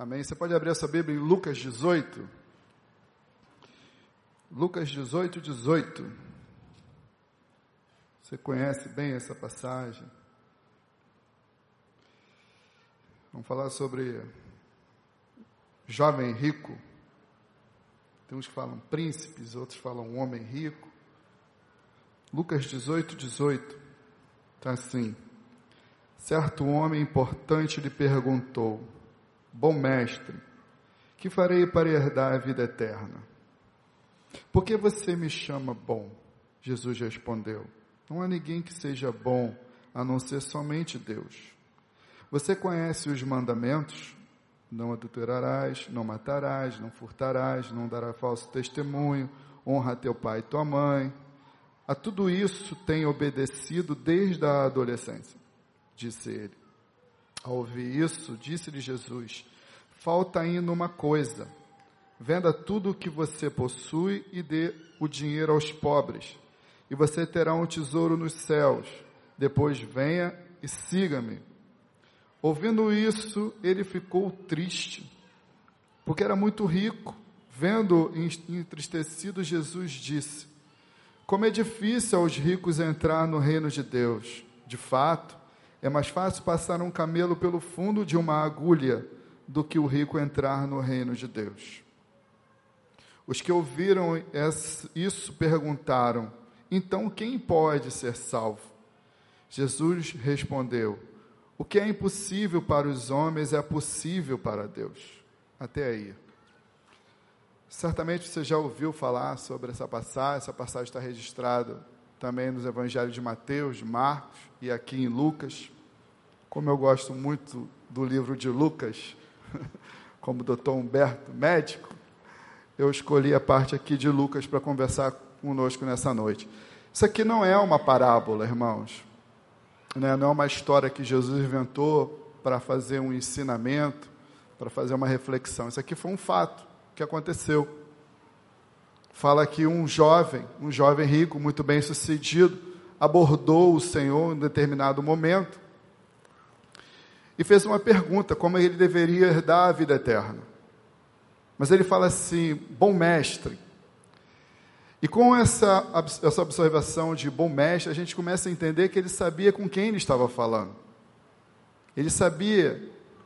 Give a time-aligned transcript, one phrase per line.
[0.00, 0.24] Amém.
[0.24, 2.26] Você pode abrir essa Bíblia em Lucas 18.
[4.50, 6.10] Lucas 18, 18.
[8.22, 10.10] Você conhece bem essa passagem.
[13.30, 14.24] Vamos falar sobre
[15.86, 16.74] jovem rico.
[18.26, 20.88] Tem uns que falam príncipes, outros falam homem rico.
[22.32, 23.78] Lucas 18, 18.
[24.56, 25.14] Está assim.
[26.16, 28.82] Certo homem importante lhe perguntou:
[29.52, 30.34] Bom mestre,
[31.16, 33.22] que farei para herdar a vida eterna?
[34.52, 36.10] Por que você me chama bom?
[36.62, 37.66] Jesus respondeu:
[38.08, 39.54] Não há ninguém que seja bom
[39.94, 41.52] a não ser somente Deus.
[42.30, 44.16] Você conhece os mandamentos?
[44.70, 49.28] Não adulterarás, não matarás, não furtarás, não darás falso testemunho,
[49.66, 51.12] honra teu pai e tua mãe.
[51.88, 55.40] A tudo isso tem obedecido desde a adolescência,
[55.96, 56.59] disse ele.
[57.42, 59.44] Ao ouvir isso, disse-lhe Jesus:
[59.98, 61.48] Falta ainda uma coisa.
[62.18, 66.36] Venda tudo o que você possui e dê o dinheiro aos pobres,
[66.90, 68.86] e você terá um tesouro nos céus.
[69.38, 71.40] Depois venha e siga-me.
[72.42, 75.10] Ouvindo isso, ele ficou triste,
[76.04, 77.16] porque era muito rico.
[77.50, 78.12] Vendo
[78.48, 80.46] entristecido, Jesus disse:
[81.26, 84.44] Como é difícil aos ricos entrar no reino de Deus.
[84.66, 85.36] De fato,
[85.82, 89.06] é mais fácil passar um camelo pelo fundo de uma agulha
[89.46, 91.82] do que o rico entrar no reino de Deus.
[93.26, 94.22] Os que ouviram
[94.94, 96.32] isso perguntaram:
[96.70, 98.62] Então quem pode ser salvo?
[99.48, 100.98] Jesus respondeu:
[101.60, 104.98] o que é impossível para os homens é possível para Deus.
[105.58, 106.14] Até aí.
[107.68, 111.86] Certamente você já ouviu falar sobre essa passagem, essa passagem está registrada
[112.20, 115.70] também nos evangelhos de Mateus, de Marcos e aqui em Lucas.
[116.48, 119.16] Como eu gosto muito do livro de Lucas,
[120.20, 121.88] como doutor Humberto, médico,
[122.78, 126.48] eu escolhi a parte aqui de Lucas para conversar conosco nessa noite.
[126.92, 129.10] Isso aqui não é uma parábola, irmãos
[129.96, 134.08] né, não é uma história que Jesus inventou para fazer um ensinamento,
[134.58, 135.68] para fazer uma reflexão.
[135.68, 136.64] Isso aqui foi um fato
[136.94, 137.68] que aconteceu.
[139.12, 142.58] Fala que um jovem, um jovem rico, muito bem sucedido,
[142.98, 145.60] abordou o Senhor em determinado momento
[147.38, 150.38] e fez uma pergunta: como ele deveria herdar a vida eterna.
[151.58, 153.58] Mas ele fala assim: bom mestre,
[155.02, 155.86] e com essa,
[156.22, 159.88] essa observação de bom mestre, a gente começa a entender que ele sabia com quem
[159.88, 160.74] ele estava falando.
[161.96, 162.82] Ele sabia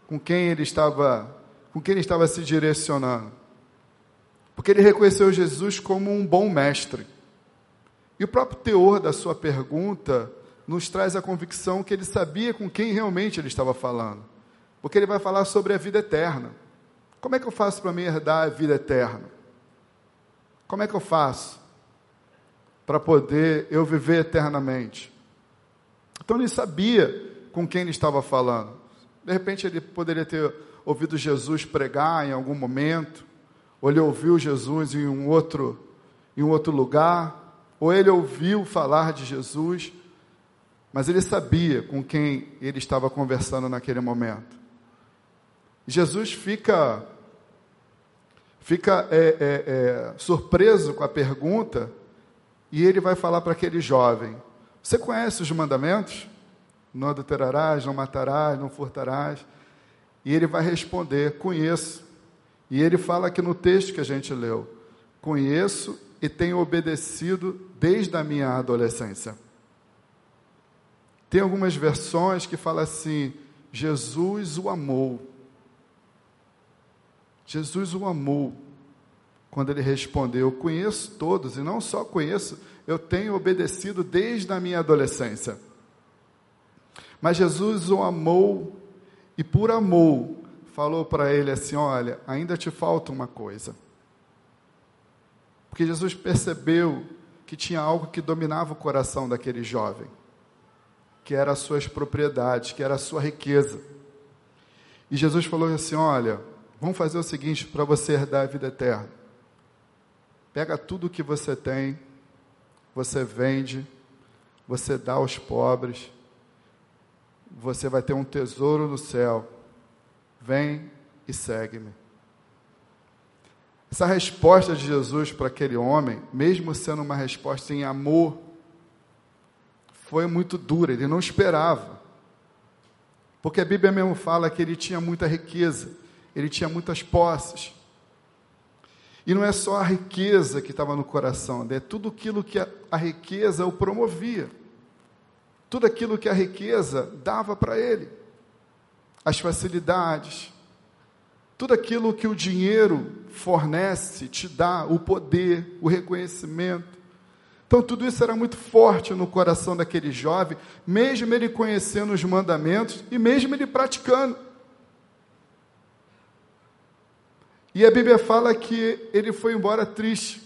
[0.07, 1.37] com quem ele estava,
[1.73, 3.33] com quem ele estava se direcionando.
[4.55, 7.07] Porque ele reconheceu Jesus como um bom mestre.
[8.19, 10.31] E o próprio teor da sua pergunta
[10.67, 14.25] nos traz a convicção que ele sabia com quem realmente ele estava falando.
[14.81, 16.53] Porque ele vai falar sobre a vida eterna.
[17.21, 19.25] Como é que eu faço para me herdar a vida eterna?
[20.67, 21.65] Como é que eu faço?
[22.87, 25.13] para poder eu viver eternamente.
[26.23, 28.73] Então ele sabia com quem ele estava falando.
[29.25, 30.55] De repente ele poderia ter
[30.85, 33.25] ouvido Jesus pregar em algum momento,
[33.85, 35.79] ou ele ouviu Jesus em um outro,
[36.35, 39.93] em um outro lugar, ou ele ouviu falar de Jesus,
[40.91, 44.57] mas ele sabia com quem ele estava conversando naquele momento.
[45.87, 47.07] Jesus fica
[48.59, 51.93] fica é, é, é, surpreso com a pergunta
[52.73, 54.35] e ele vai falar para aquele jovem:
[54.83, 56.27] Você conhece os mandamentos?
[56.95, 59.45] Não adulterarás, não matarás, não furtarás.
[60.25, 62.14] E ele vai responder: Conheço.
[62.71, 64.69] E ele fala aqui no texto que a gente leu:
[65.21, 69.37] Conheço e tenho obedecido desde a minha adolescência.
[71.29, 73.33] Tem algumas versões que falam assim:
[73.73, 75.21] Jesus o amou.
[77.47, 78.55] Jesus o amou
[79.51, 84.81] quando ele respondeu: Conheço todos, e não só conheço, eu tenho obedecido desde a minha
[84.81, 85.59] adolescência.
[87.21, 88.77] Mas Jesus o amou,
[89.39, 90.44] e por amor,
[90.75, 93.75] falou para ele assim: Olha, ainda te falta uma coisa.
[95.71, 97.05] Porque Jesus percebeu
[97.47, 100.09] que tinha algo que dominava o coração daquele jovem,
[101.25, 103.81] que era as suas propriedades, que era a sua riqueza.
[105.11, 106.41] E Jesus falou assim: Olha,
[106.81, 109.09] vamos fazer o seguinte para você herdar a vida eterna.
[110.53, 111.99] Pega tudo o que você tem,
[112.95, 113.87] você vende,
[114.67, 116.11] você dá aos pobres,
[117.51, 119.54] você vai ter um tesouro no céu.
[120.45, 120.91] Vem
[121.27, 121.91] e segue-me.
[123.91, 128.37] Essa resposta de Jesus para aquele homem, mesmo sendo uma resposta em amor,
[129.93, 131.99] foi muito dura, ele não esperava.
[133.41, 135.93] Porque a Bíblia mesmo fala que ele tinha muita riqueza,
[136.37, 137.73] ele tinha muitas posses.
[139.27, 142.69] E não é só a riqueza que estava no coração, é tudo aquilo que a,
[142.91, 144.51] a riqueza o promovia.
[145.71, 148.24] Tudo aquilo que a riqueza dava para ele.
[149.25, 150.53] As facilidades,
[151.57, 156.99] tudo aquilo que o dinheiro fornece, te dá, o poder, o reconhecimento.
[157.67, 160.57] Então, tudo isso era muito forte no coração daquele jovem,
[160.87, 164.37] mesmo ele conhecendo os mandamentos e mesmo ele praticando.
[167.75, 170.41] E a Bíblia fala que ele foi embora triste.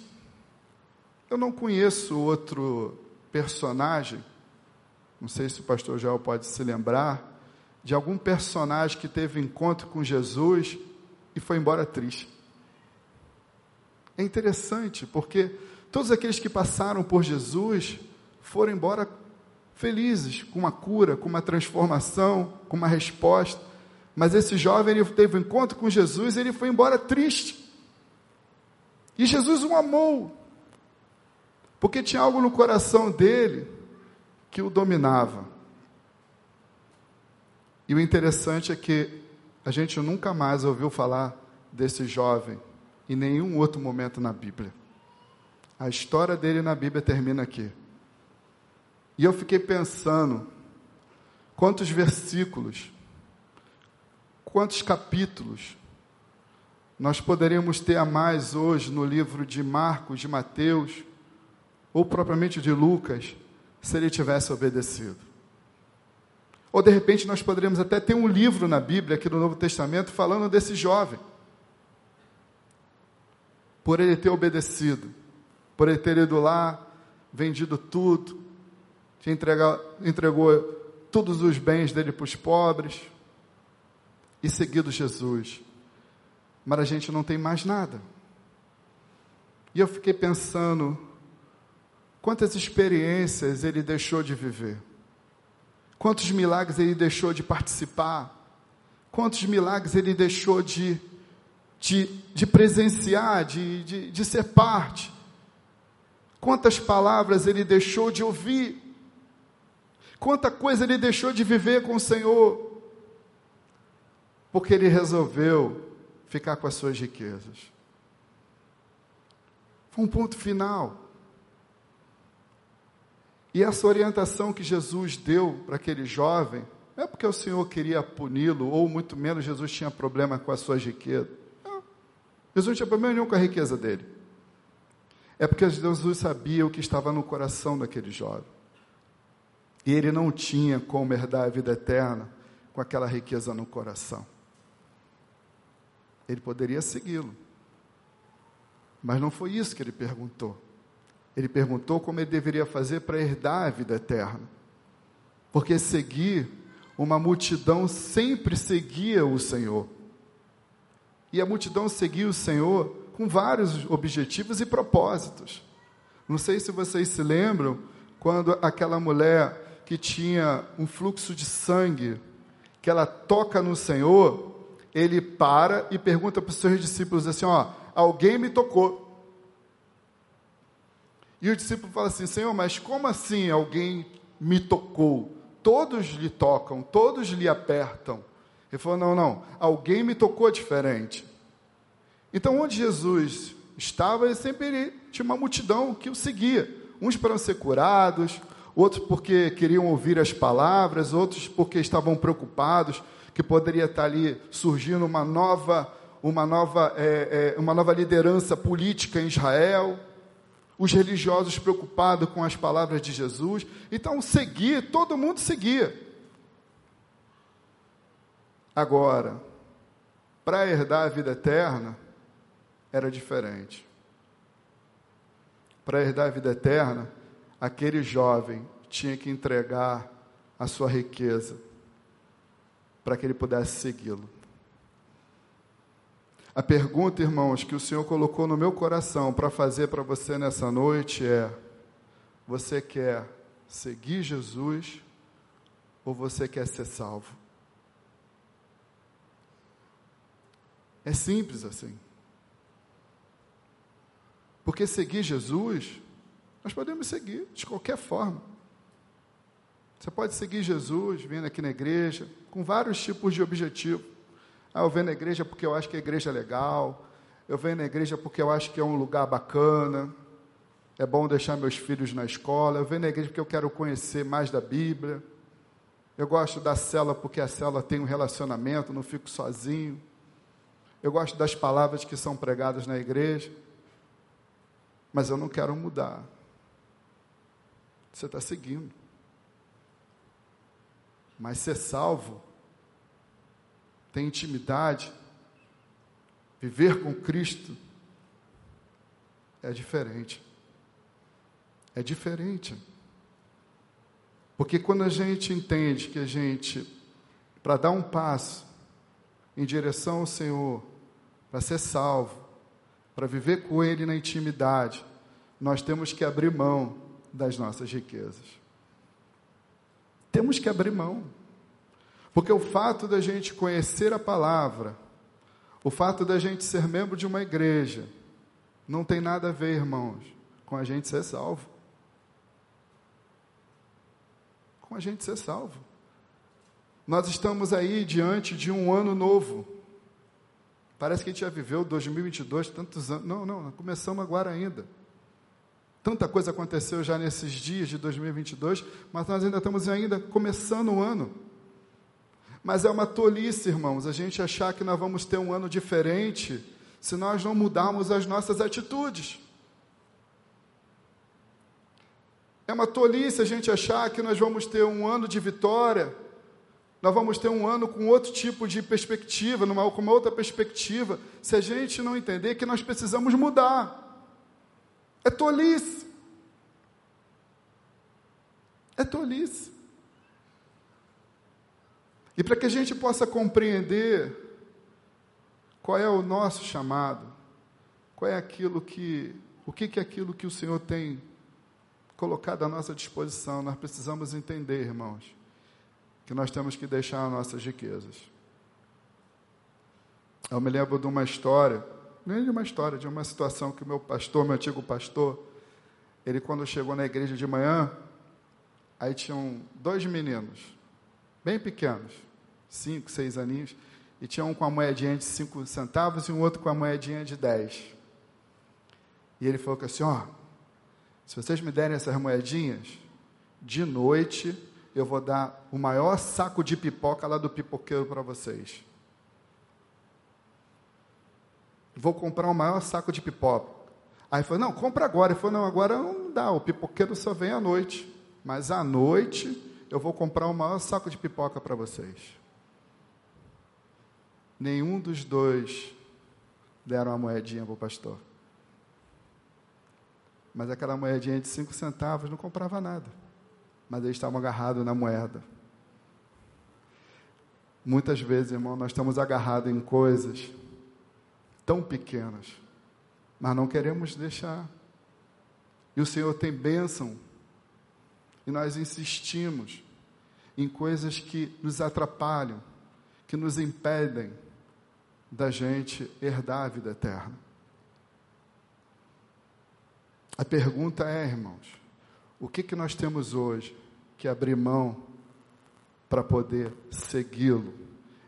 [1.28, 2.98] Eu não conheço outro
[3.30, 4.24] personagem,
[5.20, 7.27] não sei se o pastor Joel pode se lembrar,
[7.88, 10.76] de algum personagem que teve encontro com Jesus
[11.34, 12.28] e foi embora triste.
[14.14, 15.56] É interessante, porque
[15.90, 17.98] todos aqueles que passaram por Jesus
[18.42, 19.08] foram embora
[19.74, 23.62] felizes, com uma cura, com uma transformação, com uma resposta.
[24.14, 27.72] Mas esse jovem ele teve um encontro com Jesus e ele foi embora triste.
[29.16, 30.36] E Jesus o amou,
[31.80, 33.66] porque tinha algo no coração dele
[34.50, 35.56] que o dominava.
[37.88, 39.22] E o interessante é que
[39.64, 41.36] a gente nunca mais ouviu falar
[41.72, 42.60] desse jovem
[43.08, 44.72] em nenhum outro momento na Bíblia.
[45.78, 47.70] A história dele na Bíblia termina aqui.
[49.16, 50.46] E eu fiquei pensando
[51.56, 52.92] quantos versículos
[54.50, 55.76] Quantos capítulos
[56.98, 61.04] nós poderíamos ter a mais hoje no livro de Marcos, de Mateus,
[61.92, 63.36] ou propriamente de Lucas,
[63.82, 65.27] se ele tivesse obedecido?
[66.72, 70.10] Ou de repente nós poderíamos até ter um livro na Bíblia, aqui no Novo Testamento,
[70.10, 71.18] falando desse jovem.
[73.82, 75.12] Por ele ter obedecido,
[75.76, 76.86] por ele ter ido lá,
[77.32, 78.42] vendido tudo,
[79.26, 80.62] entregou, entregou
[81.10, 83.00] todos os bens dele para os pobres,
[84.42, 85.60] e seguido Jesus.
[86.64, 88.00] Mas a gente não tem mais nada.
[89.74, 90.98] E eu fiquei pensando,
[92.20, 94.78] quantas experiências ele deixou de viver,
[95.98, 98.34] quantos milagres ele deixou de participar,
[99.10, 101.00] quantos milagres ele deixou de,
[101.80, 105.12] de, de presenciar, de, de, de ser parte,
[106.40, 108.80] quantas palavras ele deixou de ouvir,
[110.20, 112.68] quanta coisa ele deixou de viver com o Senhor
[114.52, 115.88] porque ele resolveu
[116.26, 117.70] ficar com as suas riquezas.
[119.90, 120.96] Foi um ponto final.
[123.52, 126.64] E essa orientação que Jesus deu para aquele jovem,
[126.96, 130.60] não é porque o Senhor queria puni-lo, ou muito menos Jesus tinha problema com as
[130.60, 131.30] suas riquezas.
[131.64, 131.82] Não.
[132.54, 134.06] Jesus não tinha problema nenhum com a riqueza dele.
[135.38, 138.44] É porque Jesus sabia o que estava no coração daquele jovem.
[139.86, 142.28] E ele não tinha como herdar a vida eterna
[142.72, 144.26] com aquela riqueza no coração.
[146.28, 147.34] Ele poderia segui-lo.
[149.02, 150.60] Mas não foi isso que ele perguntou.
[151.36, 154.40] Ele perguntou como ele deveria fazer para herdar a vida eterna.
[155.52, 156.48] Porque seguir,
[156.96, 159.86] uma multidão sempre seguia o Senhor.
[161.32, 165.62] E a multidão seguia o Senhor com vários objetivos e propósitos.
[166.28, 167.78] Não sei se vocês se lembram
[168.18, 172.20] quando aquela mulher que tinha um fluxo de sangue,
[172.82, 174.54] que ela toca no Senhor,
[174.94, 179.07] ele para e pergunta para os seus discípulos assim: ó, alguém me tocou.
[181.40, 184.06] E o discípulo fala assim: Senhor, mas como assim alguém
[184.40, 185.36] me tocou?
[185.62, 188.24] Todos lhe tocam, todos lhe apertam.
[188.72, 191.24] Ele falou: não, não, alguém me tocou diferente.
[192.32, 196.76] Então, onde Jesus estava, ele sempre tinha uma multidão que o seguia.
[197.00, 198.40] Uns para ser curados,
[198.74, 203.02] outros porque queriam ouvir as palavras, outros porque estavam preocupados
[203.32, 205.92] que poderia estar ali surgindo uma nova,
[206.22, 209.98] uma nova, é, é, uma nova liderança política em Israel.
[210.78, 213.66] Os religiosos preocupados com as palavras de Jesus.
[213.90, 216.06] Então, seguir, todo mundo seguia.
[218.74, 219.42] Agora,
[220.44, 221.98] para herdar a vida eterna,
[222.92, 223.86] era diferente.
[225.84, 227.10] Para herdar a vida eterna,
[227.60, 230.08] aquele jovem tinha que entregar
[230.58, 231.56] a sua riqueza
[233.02, 234.28] para que ele pudesse segui-lo.
[236.58, 240.72] A pergunta, irmãos, que o Senhor colocou no meu coração para fazer para você nessa
[240.72, 241.56] noite é:
[242.48, 243.24] você quer
[243.68, 245.00] seguir Jesus
[246.04, 247.32] ou você quer ser salvo?
[251.04, 251.96] É simples assim.
[254.64, 256.02] Porque seguir Jesus,
[256.64, 258.42] nós podemos seguir de qualquer forma.
[260.00, 264.17] Você pode seguir Jesus vindo aqui na igreja com vários tipos de objetivo.
[264.78, 267.04] Ah, eu venho na igreja porque eu acho que a igreja é legal.
[267.48, 270.14] Eu venho na igreja porque eu acho que é um lugar bacana.
[270.96, 272.78] É bom deixar meus filhos na escola.
[272.78, 275.20] Eu venho na igreja porque eu quero conhecer mais da Bíblia.
[276.16, 280.00] Eu gosto da cela porque a cela tem um relacionamento, não fico sozinho.
[281.02, 283.50] Eu gosto das palavras que são pregadas na igreja.
[285.12, 286.22] Mas eu não quero mudar.
[288.12, 288.94] Você está seguindo.
[291.36, 292.40] Mas ser salvo,
[294.18, 295.12] ter intimidade,
[296.60, 297.76] viver com Cristo,
[299.62, 300.42] é diferente.
[301.94, 302.76] É diferente.
[304.56, 306.84] Porque quando a gente entende que a gente,
[307.62, 308.66] para dar um passo
[309.56, 310.82] em direção ao Senhor,
[311.50, 312.36] para ser salvo,
[313.14, 315.04] para viver com Ele na intimidade,
[315.60, 316.98] nós temos que abrir mão
[317.32, 318.58] das nossas riquezas.
[320.32, 321.24] Temos que abrir mão.
[322.38, 324.96] Porque o fato da gente conhecer a palavra,
[325.82, 328.08] o fato da gente ser membro de uma igreja,
[328.86, 330.22] não tem nada a ver, irmãos,
[330.64, 331.68] com a gente ser salvo.
[334.82, 335.80] Com a gente ser salvo.
[337.04, 339.66] Nós estamos aí diante de um ano novo.
[340.96, 343.26] Parece que a gente já viveu 2022, tantos anos.
[343.26, 344.86] Não, não, começamos agora ainda.
[346.04, 351.02] Tanta coisa aconteceu já nesses dias de 2022, mas nós ainda estamos ainda começando o
[351.02, 351.47] ano.
[352.68, 356.62] Mas é uma tolice, irmãos, a gente achar que nós vamos ter um ano diferente
[357.00, 359.40] se nós não mudarmos as nossas atitudes.
[362.66, 366.14] É uma tolice a gente achar que nós vamos ter um ano de vitória,
[367.00, 371.18] nós vamos ter um ano com outro tipo de perspectiva, numa, com uma outra perspectiva,
[371.40, 374.28] se a gente não entender que nós precisamos mudar.
[375.24, 376.06] É tolice.
[378.94, 379.77] É tolice.
[382.38, 384.32] E para que a gente possa compreender
[385.82, 387.26] qual é o nosso chamado,
[388.14, 389.34] qual é aquilo que,
[389.66, 391.20] o que, é aquilo que o Senhor tem
[392.16, 395.34] colocado à nossa disposição, nós precisamos entender, irmãos,
[396.26, 398.30] que nós temos que deixar nossas riquezas.
[400.48, 401.84] Eu me lembro de uma história
[402.24, 405.42] nem de uma história, de uma situação que o meu pastor, meu antigo pastor,
[406.26, 407.90] ele quando chegou na igreja de manhã,
[409.00, 410.76] aí tinham dois meninos,
[411.42, 412.27] bem pequenos,
[412.68, 413.74] cinco, seis aninhos,
[414.20, 417.24] e tinha um com a moedinha de cinco centavos e um outro com a moedinha
[417.24, 417.84] de dez.
[419.40, 420.22] E ele falou assim, ó,
[421.24, 422.98] se vocês me derem essas moedinhas,
[423.62, 424.56] de noite
[424.94, 428.82] eu vou dar o maior saco de pipoca lá do pipoqueiro para vocês.
[431.98, 433.72] vou comprar o maior saco de pipoca.
[434.30, 435.32] Aí falou, não, compra agora.
[435.32, 438.14] Ele falou, não, agora não dá, o pipoqueiro só vem à noite.
[438.44, 442.38] Mas à noite eu vou comprar o maior saco de pipoca para vocês.
[444.58, 445.94] Nenhum dos dois
[446.84, 448.18] deram uma moedinha para o pastor.
[450.54, 453.06] Mas aquela moedinha de cinco centavos não comprava nada.
[453.88, 455.42] Mas eles estavam agarrados na moeda.
[457.84, 460.50] Muitas vezes, irmão, nós estamos agarrados em coisas
[461.64, 462.56] tão pequenas,
[463.40, 464.68] mas não queremos deixar.
[465.96, 467.16] E o Senhor tem bênção,
[468.46, 469.82] e nós insistimos
[470.56, 472.62] em coisas que nos atrapalham,
[473.26, 474.32] que nos impedem
[475.30, 477.38] da gente herdar a vida eterna.
[480.36, 481.78] A pergunta é, irmãos,
[482.38, 483.76] o que, que nós temos hoje
[484.16, 484.96] que abrir mão
[486.08, 487.74] para poder segui-lo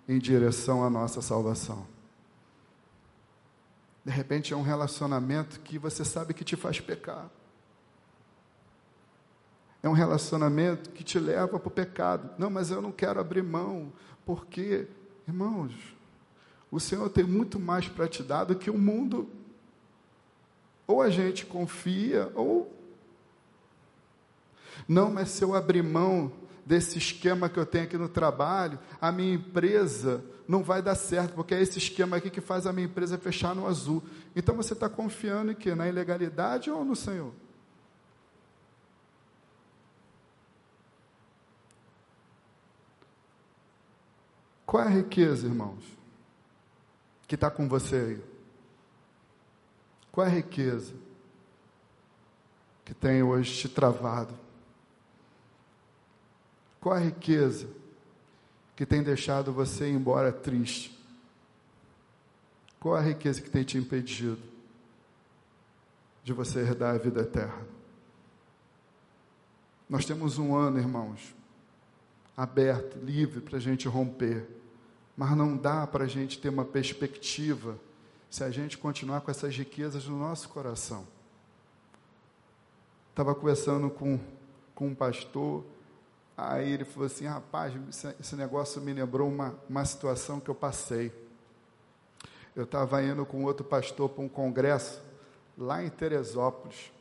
[0.09, 1.87] em direção à nossa salvação?
[4.05, 7.31] De repente é um relacionamento que você sabe que te faz pecar.
[9.83, 12.31] É um relacionamento que te leva para o pecado.
[12.39, 13.93] Não, mas eu não quero abrir mão,
[14.27, 14.89] porque,
[15.27, 15.73] irmãos,
[16.71, 19.29] o Senhor tem muito mais para te dar do que o mundo.
[20.87, 22.73] Ou a gente confia, ou.
[24.89, 26.33] Não, mas se eu abrir mão
[26.65, 31.35] desse esquema que eu tenho aqui no trabalho, a minha empresa não vai dar certo,
[31.35, 34.03] porque é esse esquema aqui que faz a minha empresa fechar no azul.
[34.35, 35.75] Então você está confiando em quê?
[35.75, 37.33] Na ilegalidade ou no Senhor?
[44.65, 45.83] Qual é a riqueza, irmãos,
[47.31, 48.21] que está com você aí?
[50.11, 50.93] Qual é a riqueza
[52.85, 54.35] que tem hoje te travado?
[56.81, 57.69] Qual a riqueza
[58.75, 61.01] que tem deixado você ir embora triste?
[62.81, 64.43] Qual a riqueza que tem te impedido
[66.25, 67.65] de você herdar a vida eterna?
[69.89, 71.33] Nós temos um ano, irmãos,
[72.37, 74.60] aberto, livre para a gente romper
[75.17, 77.79] Mas não dá para a gente ter uma perspectiva
[78.31, 81.07] se a gente continuar com essas riquezas no nosso coração.
[83.11, 84.19] Estava conversando com,
[84.75, 85.65] com um pastor,
[86.37, 87.75] aí ele falou assim: rapaz,
[88.19, 91.13] esse negócio me lembrou uma, uma situação que eu passei.
[92.55, 95.01] Eu estava indo com outro pastor para um congresso
[95.59, 96.93] lá em Teresópolis.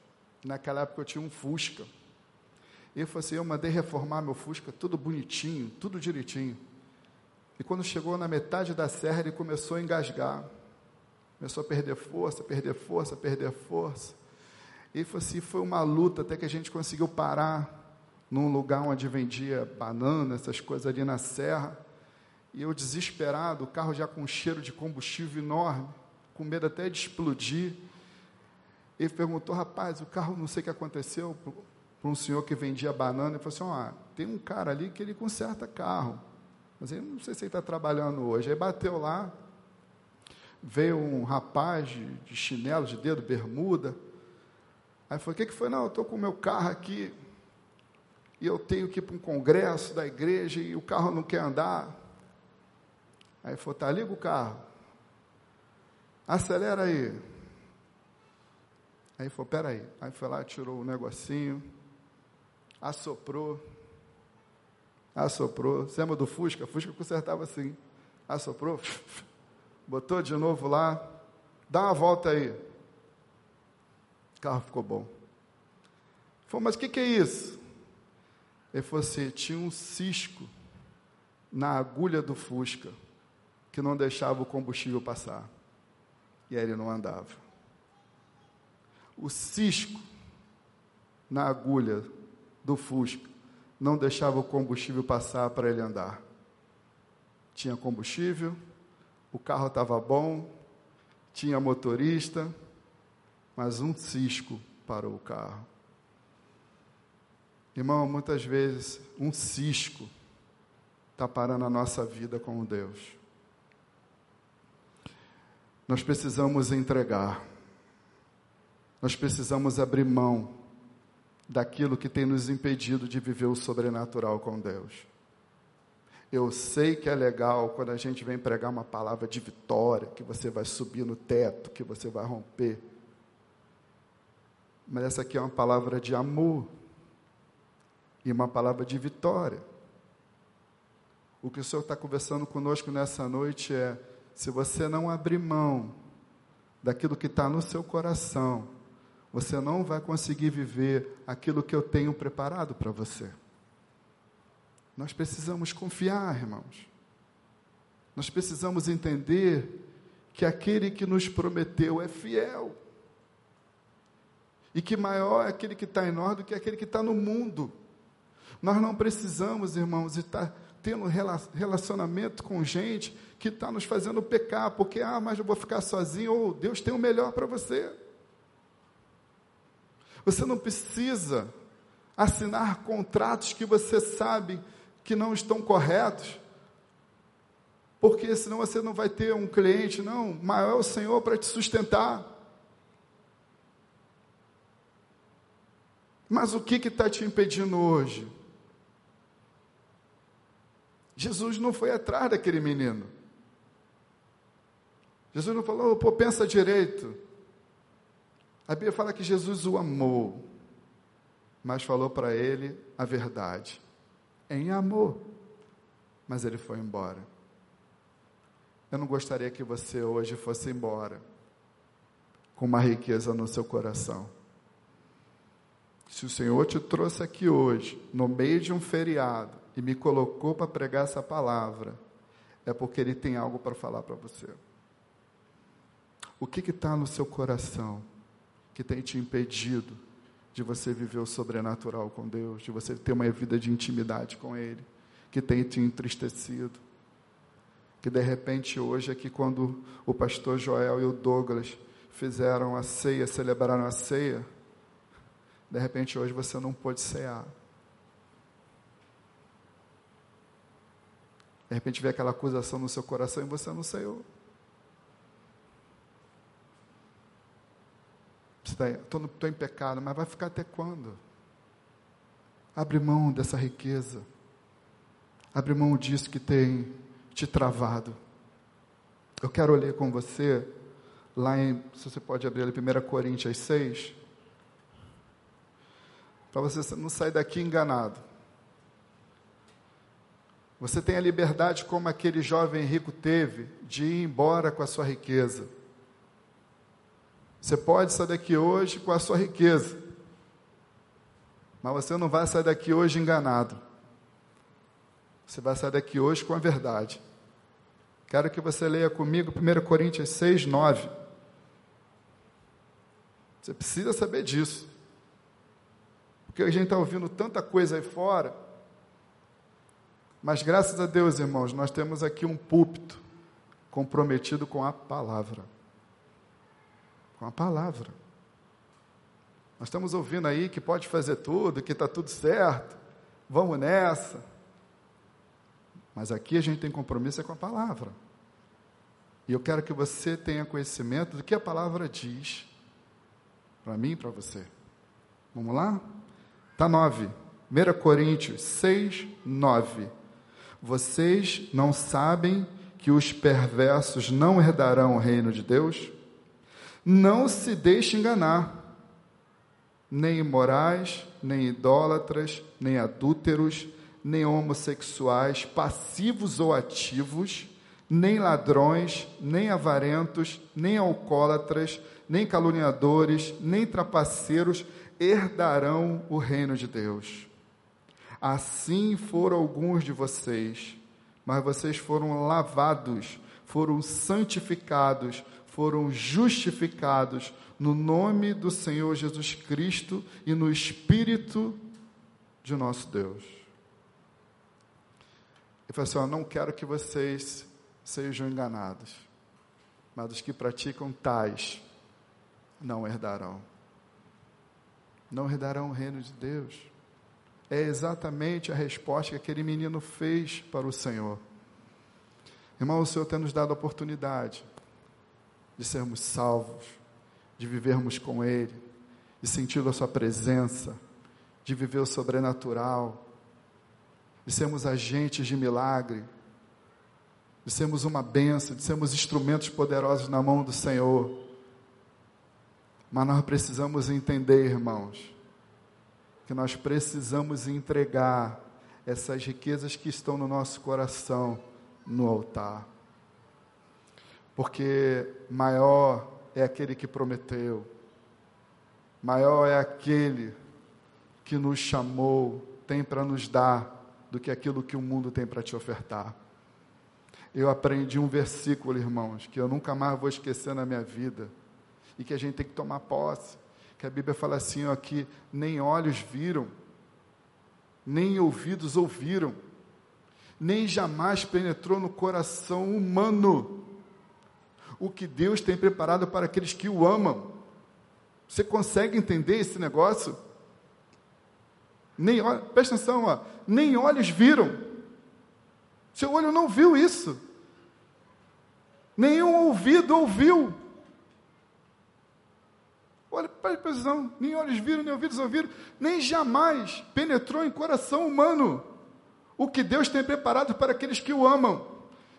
[0.44, 1.86] Naquela época eu tinha um Fusca.
[2.96, 6.58] Ele falou assim: eu mandei reformar meu Fusca, tudo bonitinho, tudo direitinho.
[7.60, 10.46] E quando chegou na metade da serra, ele começou a engasgar.
[11.38, 14.14] Começou a perder força, perder força, perder força.
[14.94, 17.78] E foi assim, foi uma luta até que a gente conseguiu parar
[18.32, 21.78] num lugar onde vendia banana, essas coisas ali na serra.
[22.54, 25.88] E eu desesperado, o carro já com um cheiro de combustível enorme,
[26.34, 27.74] com medo até de explodir.
[29.00, 31.38] Ele perguntou, rapaz, o carro não sei o que aconteceu,
[32.02, 33.36] para um senhor que vendia banana.
[33.36, 36.20] Ele falou assim: tem um cara ali que ele conserta carro.
[36.80, 38.50] Mas eu não sei se ele está trabalhando hoje.
[38.50, 39.32] Aí bateu lá,
[40.64, 43.94] veio um rapaz de, de chinelo, de dedo, bermuda.
[45.10, 45.68] Aí falou: o que, que foi?
[45.68, 47.14] Não, eu estou com o meu carro aqui
[48.40, 51.40] e eu tenho que ir para um congresso da igreja e o carro não quer
[51.40, 51.94] andar.
[53.44, 54.58] Aí falou: tá, liga o carro.
[56.26, 57.20] Acelera aí.
[59.18, 59.84] Aí falou: peraí.
[60.00, 61.62] Aí foi lá, tirou o negocinho,
[62.82, 63.60] assoprou
[65.26, 65.84] assoprou.
[65.84, 66.66] Você lembra do Fusca?
[66.66, 67.76] Fusca consertava assim.
[68.28, 68.80] Assoprou,
[69.88, 71.02] botou de novo lá,
[71.70, 72.50] dá uma volta aí.
[72.50, 75.08] O carro ficou bom.
[76.48, 77.60] Falei, mas o que, que é isso?
[78.74, 80.44] Ele falou assim: tinha um cisco
[81.52, 82.92] na agulha do Fusca
[83.72, 85.48] que não deixava o combustível passar.
[86.50, 87.28] E aí ele não andava.
[89.18, 90.00] O cisco
[91.30, 92.04] na agulha
[92.64, 93.29] do Fusca
[93.80, 96.22] não deixava o combustível passar para ele andar.
[97.56, 98.56] Tinha combustível,
[99.32, 100.50] o carro estava bom,
[101.34, 102.54] tinha motorista,
[103.56, 105.66] mas um cisco parou o carro.
[107.76, 110.10] Irmão, muitas vezes um cisco
[111.14, 113.00] está parando a nossa vida com Deus.
[115.88, 117.46] Nós precisamos entregar,
[119.02, 120.59] nós precisamos abrir mão
[121.50, 125.08] daquilo que tem nos impedido de viver o sobrenatural com Deus.
[126.32, 130.22] Eu sei que é legal quando a gente vem pregar uma palavra de vitória, que
[130.22, 132.78] você vai subir no teto, que você vai romper.
[134.88, 136.68] Mas essa aqui é uma palavra de amor
[138.24, 139.60] e uma palavra de vitória.
[141.42, 143.98] O que o Senhor está conversando conosco nessa noite é:
[144.36, 145.96] se você não abrir mão
[146.84, 148.68] daquilo que está no seu coração,
[149.32, 153.30] você não vai conseguir viver aquilo que eu tenho preparado para você.
[154.98, 156.88] Nós precisamos confiar, irmãos.
[158.16, 159.86] Nós precisamos entender
[160.34, 162.76] que aquele que nos prometeu é fiel.
[164.74, 167.14] E que maior é aquele que está em nós do que aquele que está no
[167.14, 167.72] mundo.
[168.62, 171.06] Nós não precisamos, irmãos, estar tendo
[171.54, 176.34] relacionamento com gente que está nos fazendo pecar, porque, ah, mas eu vou ficar sozinho,
[176.34, 177.90] ou Deus tem o melhor para você.
[180.30, 181.52] Você não precisa
[182.16, 184.62] assinar contratos que você sabe
[185.04, 186.40] que não estão corretos,
[188.00, 190.32] porque senão você não vai ter um cliente, não.
[190.36, 192.24] Maior é o Senhor para te sustentar.
[196.30, 198.32] Mas o que está te impedindo hoje?
[201.16, 203.08] Jesus não foi atrás daquele menino.
[205.34, 207.29] Jesus não falou, pô, pensa direito.
[208.70, 210.46] A Bíblia fala que Jesus o amou,
[211.64, 213.82] mas falou para ele a verdade,
[214.48, 215.18] em amor.
[216.28, 217.18] Mas ele foi embora.
[218.92, 221.20] Eu não gostaria que você hoje fosse embora
[222.56, 224.30] com uma riqueza no seu coração.
[226.08, 230.54] Se o Senhor te trouxe aqui hoje, no meio de um feriado, e me colocou
[230.54, 232.00] para pregar essa palavra,
[232.68, 234.48] é porque Ele tem algo para falar para você.
[236.40, 238.04] O que está no seu coração?
[238.80, 239.94] Que tem te impedido
[240.54, 244.56] de você viver o sobrenatural com Deus, de você ter uma vida de intimidade com
[244.56, 244.80] Ele,
[245.30, 246.80] que tem te entristecido.
[248.02, 251.78] Que de repente hoje aqui quando o pastor Joel e o Douglas
[252.14, 254.46] fizeram a ceia, celebraram a ceia,
[255.70, 257.46] de repente hoje você não pôde cear.
[261.68, 264.24] De repente vê aquela acusação no seu coração e você não ceiou.
[268.80, 271.18] Estou em pecado, mas vai ficar até quando?
[272.76, 274.22] Abre mão dessa riqueza.
[275.54, 276.94] Abre mão disso que tem
[277.34, 278.16] te travado.
[279.42, 280.68] Eu quero ler com você,
[281.36, 284.14] lá em, se você pode abrir ali, 1 Coríntios 6,
[286.52, 288.20] para você não sair daqui enganado.
[290.80, 295.04] Você tem a liberdade, como aquele jovem rico teve, de ir embora com a sua
[295.04, 295.68] riqueza.
[297.62, 299.98] Você pode sair daqui hoje com a sua riqueza,
[301.82, 303.78] mas você não vai sair daqui hoje enganado.
[305.46, 307.22] Você vai sair daqui hoje com a verdade.
[308.28, 311.10] Quero que você leia comigo 1 Coríntios 6, 9.
[313.62, 314.88] Você precisa saber disso.
[316.46, 318.54] Porque a gente está ouvindo tanta coisa aí fora.
[320.42, 323.20] Mas graças a Deus, irmãos, nós temos aqui um púlpito
[323.90, 325.64] comprometido com a palavra.
[327.40, 328.10] Com a palavra.
[329.80, 332.98] Nós estamos ouvindo aí que pode fazer tudo, que está tudo certo.
[333.50, 334.44] Vamos nessa.
[336.14, 338.12] Mas aqui a gente tem compromisso é com a palavra.
[339.48, 342.68] E eu quero que você tenha conhecimento do que a palavra diz
[343.86, 344.66] para mim e para você.
[345.56, 346.00] Vamos lá?
[346.78, 347.30] Tá 9.
[347.72, 350.08] 1 Coríntios 6, 9.
[350.82, 356.12] Vocês não sabem que os perversos não herdarão o reino de Deus?
[357.12, 358.96] Não se deixe enganar.
[360.12, 363.88] Nem imorais, nem idólatras, nem adúlteros,
[364.24, 367.68] nem homossexuais, passivos ou ativos,
[368.08, 374.86] nem ladrões, nem avarentos, nem alcoólatras, nem caluniadores, nem trapaceiros
[375.20, 377.48] herdarão o reino de Deus.
[378.40, 380.96] Assim foram alguns de vocês,
[381.44, 385.44] mas vocês foram lavados, foram santificados,
[385.80, 391.74] foram justificados no nome do Senhor Jesus Cristo e no Espírito
[392.62, 393.42] de nosso Deus.
[395.86, 397.66] Ele falou assim: ó, não quero que vocês
[398.04, 399.16] sejam enganados,
[400.14, 401.82] mas os que praticam tais
[402.82, 403.62] não herdarão.
[405.32, 406.78] Não herdarão o reino de Deus.
[407.70, 411.40] É exatamente a resposta que aquele menino fez para o Senhor.
[412.82, 414.62] Irmão, o Senhor tem nos dado a oportunidade
[415.80, 416.84] de sermos salvos,
[417.58, 418.76] de vivermos com Ele,
[419.42, 420.94] de sentir a Sua presença,
[421.64, 423.26] de viver o sobrenatural,
[424.46, 426.22] de sermos agentes de milagre,
[427.66, 431.32] de sermos uma benção, de sermos instrumentos poderosos na mão do Senhor.
[433.10, 435.34] Mas nós precisamos entender, irmãos,
[436.46, 438.60] que nós precisamos entregar
[439.06, 441.58] essas riquezas que estão no nosso coração
[442.06, 442.86] no altar.
[444.60, 447.88] Porque maior é aquele que prometeu,
[449.24, 450.54] maior é aquele
[451.46, 455.64] que nos chamou, tem para nos dar do que aquilo que o mundo tem para
[455.64, 456.36] te ofertar.
[457.56, 461.48] Eu aprendi um versículo, irmãos, que eu nunca mais vou esquecer na minha vida
[462.18, 463.58] e que a gente tem que tomar posse.
[463.98, 466.68] Que a Bíblia fala assim, ó, que nem olhos viram,
[468.06, 469.56] nem ouvidos ouviram,
[470.60, 473.79] nem jamais penetrou no coração humano
[475.00, 477.52] o que Deus tem preparado para aqueles que o amam.
[478.48, 480.36] Você consegue entender esse negócio?
[482.18, 482.42] Nem,
[482.74, 484.78] presta atenção, ó, nem olhos viram.
[486.14, 487.40] Seu olho não viu isso.
[489.16, 490.74] Nenhum ouvido ouviu.
[493.32, 498.84] Olha, presta atenção, nem olhos viram, nem ouvidos ouviram, nem jamais penetrou em coração humano
[499.58, 501.86] o que Deus tem preparado para aqueles que o amam.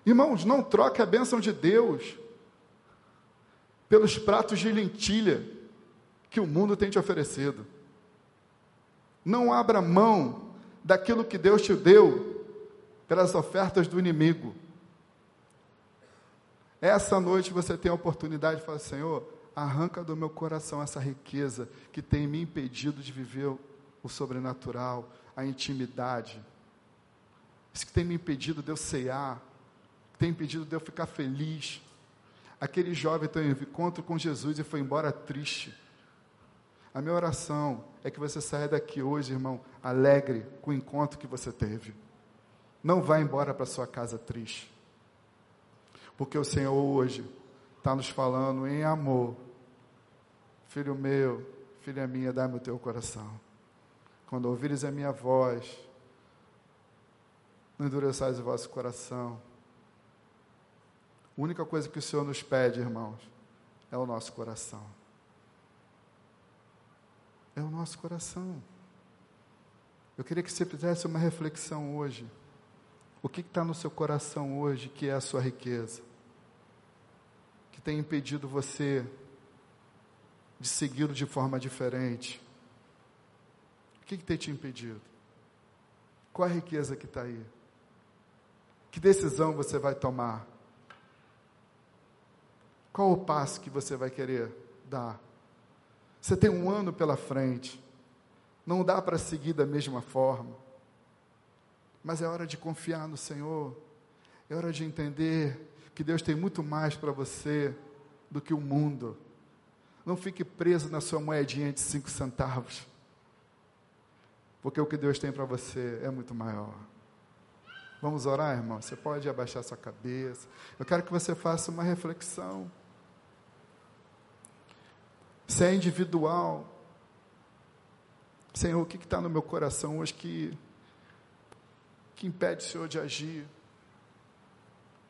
[0.04, 2.18] Irmãos, não troque a bênção de Deus
[3.90, 5.44] pelos pratos de lentilha
[6.30, 7.66] que o mundo tem te oferecido.
[9.24, 10.52] Não abra mão
[10.84, 12.46] daquilo que Deus te deu
[13.08, 14.54] pelas ofertas do inimigo.
[16.80, 21.68] Essa noite você tem a oportunidade de falar: Senhor, arranca do meu coração essa riqueza
[21.90, 23.52] que tem me impedido de viver
[24.02, 26.40] o sobrenatural, a intimidade.
[27.74, 29.42] Isso que tem me impedido de eu cear,
[30.16, 31.82] tem impedido de eu ficar feliz.
[32.60, 35.74] Aquele jovem teve um encontro com Jesus e foi embora triste.
[36.92, 41.26] A minha oração é que você saia daqui hoje, irmão, alegre com o encontro que
[41.26, 41.94] você teve.
[42.82, 44.70] Não vá embora para sua casa triste.
[46.18, 47.24] Porque o Senhor hoje
[47.78, 49.36] está nos falando em amor.
[50.68, 51.46] Filho meu,
[51.80, 53.40] filha minha, dá-me o teu coração.
[54.26, 55.78] Quando ouvires a minha voz,
[57.78, 59.40] não endureçais o vosso coração.
[61.36, 63.20] A única coisa que o Senhor nos pede, irmãos,
[63.90, 64.84] é o nosso coração
[67.60, 68.62] é o nosso coração.
[70.16, 72.28] Eu queria que você fizesse uma reflexão hoje.
[73.22, 76.02] O que está no seu coração hoje que é a sua riqueza?
[77.72, 79.06] Que tem impedido você
[80.58, 82.40] de segui-lo de forma diferente?
[84.02, 85.00] O que, que tem te impedido?
[86.32, 87.44] Qual a riqueza que está aí?
[88.90, 90.46] Que decisão você vai tomar?
[92.92, 94.50] Qual o passo que você vai querer
[94.88, 95.20] dar?
[96.20, 97.82] Você tem um ano pela frente.
[98.66, 100.54] Não dá para seguir da mesma forma.
[102.02, 103.76] Mas é hora de confiar no Senhor.
[104.48, 107.74] É hora de entender que Deus tem muito mais para você
[108.30, 109.16] do que o mundo.
[110.04, 112.86] Não fique preso na sua moedinha de cinco centavos.
[114.62, 116.74] Porque o que Deus tem para você é muito maior.
[118.00, 118.80] Vamos orar, irmão?
[118.80, 120.48] Você pode abaixar sua cabeça.
[120.78, 122.70] Eu quero que você faça uma reflexão.
[125.50, 126.64] Se é individual,
[128.54, 130.56] Senhor, o que está no meu coração hoje que,
[132.14, 133.48] que impede o Senhor de agir?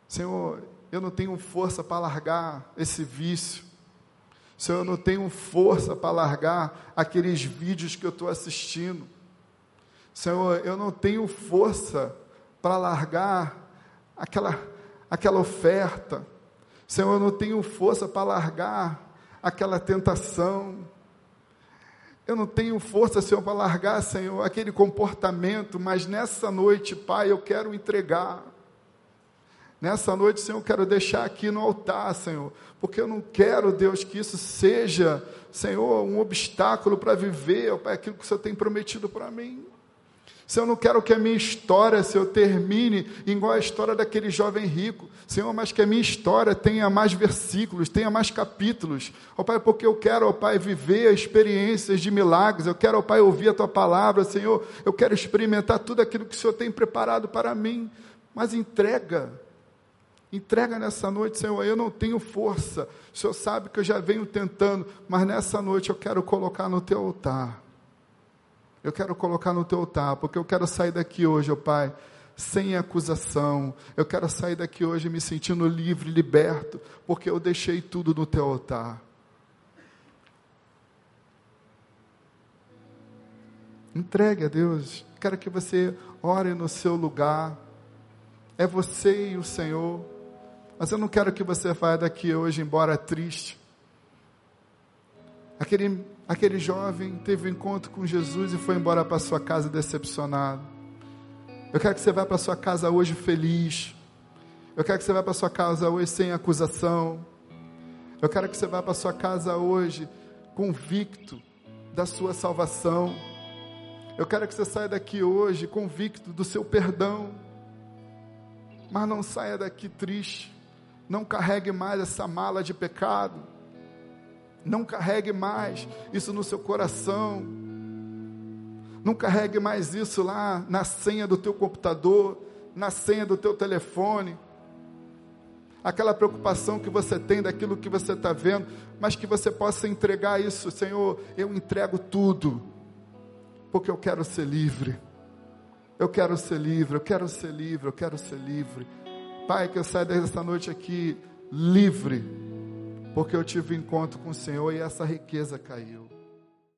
[0.08, 3.64] Senhor, eu não tenho força para largar esse vício.
[4.56, 9.06] Senhor, eu não tenho força para largar aqueles vídeos que eu estou assistindo.
[10.14, 12.16] Senhor, eu não tenho força
[12.62, 13.70] para largar
[14.16, 14.58] aquela,
[15.10, 16.26] aquela oferta.
[16.88, 19.09] Senhor, eu não tenho força para largar
[19.42, 20.86] aquela tentação.
[22.26, 27.38] Eu não tenho força, Senhor, para largar, Senhor, aquele comportamento, mas nessa noite, Pai, eu
[27.38, 28.44] quero entregar.
[29.80, 34.04] Nessa noite, Senhor, eu quero deixar aqui no altar, Senhor, porque eu não quero, Deus,
[34.04, 39.08] que isso seja, Senhor, um obstáculo para viver, Pai, aquilo que o Senhor tem prometido
[39.08, 39.66] para mim.
[40.50, 44.66] Senhor, eu não quero que a minha história, Senhor, termine igual a história daquele jovem
[44.66, 45.08] rico.
[45.24, 49.12] Senhor, mas que a minha história tenha mais versículos, tenha mais capítulos.
[49.38, 52.66] Ó Pai, porque eu quero, ó Pai, viver experiências de milagres.
[52.66, 54.66] Eu quero, ó Pai, ouvir a Tua palavra, Senhor.
[54.84, 57.88] Eu quero experimentar tudo aquilo que o Senhor tem preparado para mim.
[58.34, 59.32] Mas entrega.
[60.32, 61.64] Entrega nessa noite, Senhor.
[61.64, 62.88] Eu não tenho força.
[63.14, 66.80] O Senhor sabe que eu já venho tentando, mas nessa noite eu quero colocar no
[66.80, 67.59] Teu altar
[68.82, 71.94] eu quero colocar no teu altar, porque eu quero sair daqui hoje, ó Pai,
[72.36, 73.74] sem acusação.
[73.96, 78.44] Eu quero sair daqui hoje me sentindo livre, liberto, porque eu deixei tudo no teu
[78.44, 79.02] altar.
[83.94, 85.04] Entregue a Deus.
[85.20, 87.58] Quero que você ore no seu lugar.
[88.56, 90.04] É você e o Senhor.
[90.78, 93.60] Mas eu não quero que você vá daqui hoje embora triste.
[95.58, 100.62] Aquele Aquele jovem teve um encontro com Jesus e foi embora para sua casa decepcionado.
[101.72, 103.96] Eu quero que você vá para sua casa hoje feliz.
[104.76, 107.26] Eu quero que você vá para sua casa hoje sem acusação.
[108.22, 110.08] Eu quero que você vá para sua casa hoje
[110.54, 111.42] convicto
[111.96, 113.12] da sua salvação.
[114.16, 117.34] Eu quero que você saia daqui hoje convicto do seu perdão.
[118.88, 120.56] Mas não saia daqui triste.
[121.08, 123.42] Não carregue mais essa mala de pecado.
[124.64, 127.42] Não carregue mais isso no seu coração.
[129.02, 132.38] Não carregue mais isso lá na senha do teu computador,
[132.74, 134.36] na senha do teu telefone.
[135.82, 138.66] Aquela preocupação que você tem daquilo que você está vendo,
[139.00, 141.18] mas que você possa entregar isso, Senhor.
[141.38, 142.62] Eu entrego tudo,
[143.72, 144.98] porque eu quero ser livre.
[145.98, 148.86] Eu quero ser livre, eu quero ser livre, eu quero ser livre.
[149.48, 151.16] Pai, que eu saia dessa noite aqui
[151.50, 152.49] livre
[153.14, 156.09] porque eu tive encontro com o Senhor e essa riqueza caiu.